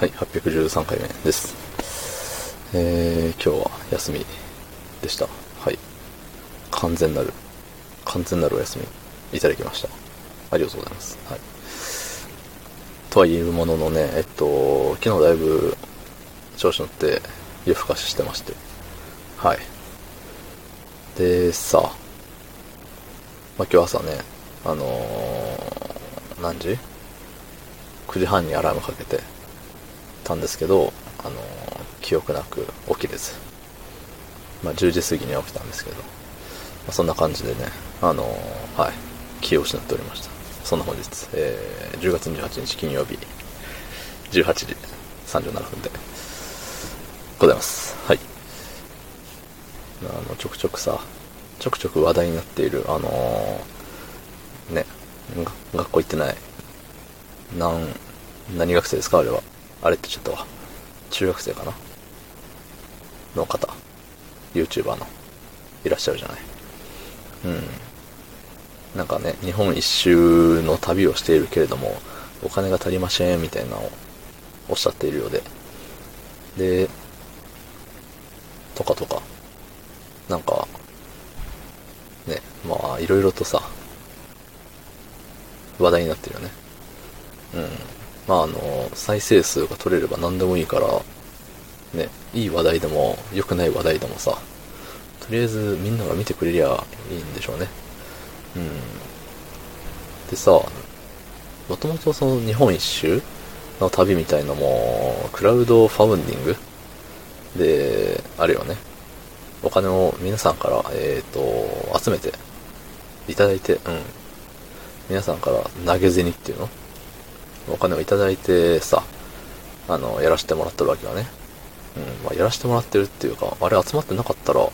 [0.00, 1.54] はい、813回目です。
[2.72, 4.24] えー、今日は休み
[5.02, 5.26] でした。
[5.26, 5.78] はい。
[6.70, 7.34] 完全なる、
[8.06, 8.86] 完全なるお休み
[9.36, 9.90] いただきました。
[10.52, 11.18] ありがとうございます。
[11.28, 11.40] はい。
[13.12, 15.76] とは言うもののね、えっと、昨日だいぶ
[16.56, 17.20] 調子乗って
[17.66, 18.54] 夜更かししてまして。
[19.36, 19.58] はい。
[21.18, 21.78] で、さ、
[23.58, 24.16] まあ、今日朝ね、
[24.64, 26.78] あのー、何時
[28.08, 29.20] ?9 時半にアラームかけて
[30.30, 31.34] たんですけど、あのー、
[32.00, 33.32] 記憶なく起きれず。
[34.62, 36.02] まあ、10時過ぎには起きたんですけど、ま
[36.90, 37.66] あ、そんな感じでね、
[38.00, 38.92] あのー、はい、
[39.40, 40.30] 気を失っておりました。
[40.64, 43.18] そんな本日、えー、10月28日金曜日、
[44.30, 44.76] 18時
[45.26, 45.90] 37分で
[47.38, 47.96] ございます。
[48.06, 48.18] はい。
[50.02, 51.00] あの、ちょくちょくさ、
[51.58, 54.86] ちょくちょく話題になっている、あのー、ね、
[55.74, 56.36] 学校行ってない、
[57.58, 57.88] なん、
[58.56, 59.18] 何学生ですか？
[59.18, 59.42] あれは。
[59.82, 60.36] あれってちょっと、
[61.10, 61.72] 中学生かな？
[63.34, 63.68] の方、
[64.54, 65.06] YouTuber の、
[65.84, 66.38] いらっしゃるじゃない？
[67.46, 67.62] うん。
[68.96, 71.96] なんかね、日本一周の旅をしているけれども、
[72.42, 73.90] お金が足りません、みたいなのを
[74.68, 75.42] おっしゃっているようで。
[76.56, 76.88] で、
[78.74, 79.22] とかとか、
[80.28, 80.66] なんか、
[82.26, 83.62] ね、まあ、いろいろとさ、
[85.78, 86.50] 話題になってるよね。
[87.54, 87.68] うん。
[88.30, 90.86] まあ、あの、再生数が取れれば何でもいいから、
[92.00, 94.38] ね、いい話題でも、良くない話題でもさ、
[95.18, 97.66] とりあえずみんなが見てくれりゃいいんでしょうね。
[98.54, 98.70] うん。
[100.30, 103.20] でさ、もともとその日本一周
[103.80, 106.56] の旅みたいのも、クラウドファウンディング？
[107.56, 108.76] で、あるよね。
[109.64, 112.32] お金を皆さんから、えっ、と、集めて、
[113.26, 113.80] いただいて、うん。
[115.08, 116.68] 皆さんから投げ銭っていうの？
[117.74, 119.02] お金をいただいてさ、
[119.88, 121.26] あの、やらせてもらってるわけよね。
[121.96, 124.68] うん、まあ、やらせてもらってるっていうか、あれ集まってなかったら、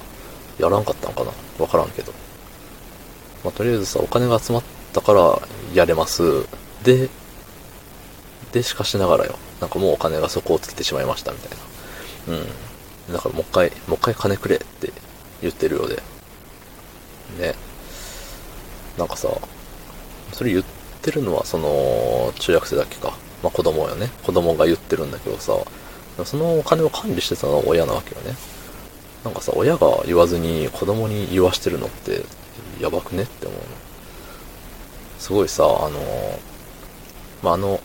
[0.59, 2.13] やらんかったのかなわからんけど。
[3.45, 4.63] まあ、とりあえずさ、お金が集まっ
[4.93, 5.41] たから、
[5.75, 6.23] やれます。
[6.83, 7.09] で、
[8.53, 9.37] で、しかしながらよ。
[9.61, 11.59] なんかもうお金が底をつけてしまいました、みたい
[12.29, 12.35] な。
[12.35, 13.13] うん。
[13.15, 14.93] だからもう一回、もう一回金くれって
[15.41, 16.03] 言ってるようで。
[17.39, 17.55] ね。
[18.99, 19.29] なんかさ、
[20.33, 20.65] それ言っ
[21.07, 23.17] てるのはその、中学生だけか。
[23.43, 24.11] まあ子供よね。
[24.25, 25.55] 子供が言ってるんだけどさ、
[26.25, 28.35] そのお金を管理してたのは親なわけよね。
[29.25, 32.25] なんかさ、親が言わずに子供に言わしてるのって、
[32.81, 33.65] やばくねって思うの。
[35.19, 36.01] すごいさ、あの、
[37.43, 37.81] まあ、あの、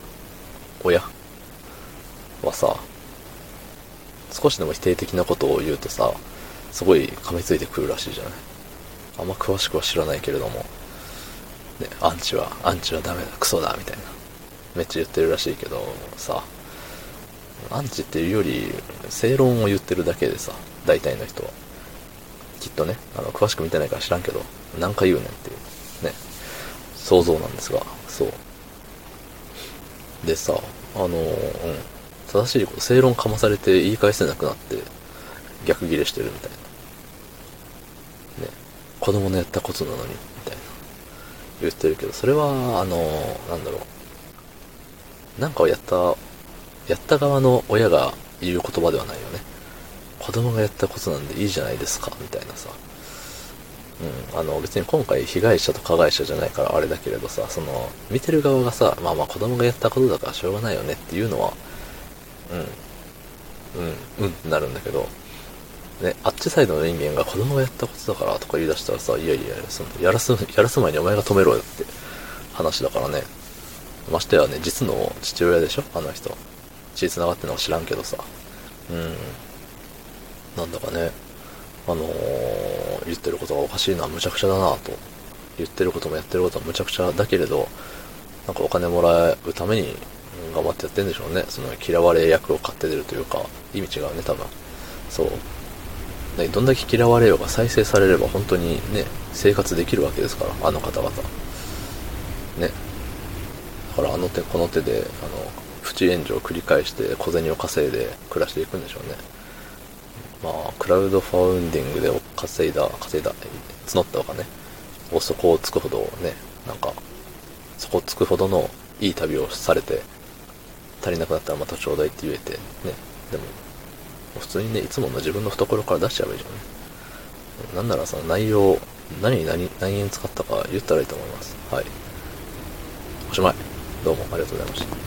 [0.83, 1.01] 親
[2.43, 2.75] はさ、
[4.31, 6.11] 少しでも否定的なことを言うとさ、
[6.71, 8.33] すごい噛みついてくるらしいじゃない。
[9.19, 10.65] あんま詳しくは知らないけれども、
[11.81, 14.03] ね、アンチは、アンチはダメだ、クソだ、みたいな。
[14.75, 15.81] めっちゃ言ってるらしいけど、
[16.15, 16.43] さ、
[17.69, 18.73] アンチっていうより、
[19.09, 20.53] 正論を言ってるだけでさ、
[20.85, 21.49] 大体の人は。
[22.59, 24.41] きっとね、あの、詳しく見てないから知らんけど、
[24.79, 26.13] 何回言うねんっていう、ね、
[26.95, 28.31] 想像なんですが、そう。
[30.25, 30.53] でさ、
[30.95, 31.15] あの、うん、
[32.31, 34.77] 正しいこと、正論かまされて言い返せなくなって、
[35.65, 36.57] 逆ギレしてるみたいな。
[38.45, 38.51] ね、
[38.99, 40.15] 子供のやったことなのに、
[41.61, 42.97] 言ってるけど、それは、あの、
[43.49, 43.79] なんだろ
[45.37, 45.41] う。
[45.41, 45.95] なんかをやった、
[46.87, 49.39] やった側の親が言う言葉ではないよね。
[50.19, 52.69] 子供がやったことなんでいいじゃないですか、みたいなさ。
[54.33, 61.53] うん、あの別に今回被害者と加害者じゃないからあれだけれどさ、その、見てる側がさ、まあまあ子供がやったことだからしょうがないよねっていうのは、
[62.51, 62.55] う
[63.79, 65.07] ん、うん、うんってなるんだけど、
[66.01, 71.85] ね、あっちサイドの人間が子供がやったことだからとか言い出したらさ、いやいや、そのやらす、やらす前にお前が止めろよって
[72.53, 73.23] 話だからね。
[74.11, 75.83] ましてやね、実の父親でしょ？
[75.93, 76.35] あの人。
[76.95, 78.17] 血繋がってるのは知らんけどさ。
[78.89, 79.15] うん。
[80.57, 81.11] なんだかね、
[81.87, 84.91] あのー、言ってることがおかしいな、むちゃくちゃだなと。
[85.57, 87.67] 言ってることもやってることはむちゃくちゃだけれど、
[88.47, 89.95] なんかお金もらうために
[90.53, 91.45] 頑張ってやってんでしょうね。
[91.47, 94.45] その嫌われ役を買って出るというか、意味違うね、多分。
[95.09, 95.31] そう。
[96.37, 101.09] ね、どんだけ嫌われようが再生されれば本当にね、生活できるわけですから、あの方々。
[102.57, 102.71] ね。
[103.89, 105.51] だからあの手この手で、あの、
[105.83, 109.15] プチ炎上を繰り返して小銭を稼いで暮らしていくんでしょうね。
[110.43, 113.31] まあ、クラウドファウンディングで稼いだ、稼いだ、
[113.87, 114.43] 募ったお金
[115.11, 116.33] を底をつくほどね、
[116.65, 116.93] なんか、
[117.77, 118.69] そこをつくほどの
[118.99, 120.01] いい旅をされて、
[121.01, 122.57] 足りなくなったらまたちょうだいって言えて、ね。
[123.31, 123.43] でも、
[124.39, 127.75] 普通にね、いつもの自分の懐から出しちゃえばいいじゃん。
[127.75, 128.79] なんならその内容、
[129.21, 131.55] 何に何、何円使ったか言ったらいいと思います。
[131.71, 131.85] はい。
[133.29, 133.55] おしまい。
[134.03, 135.00] どうもありがとうございました。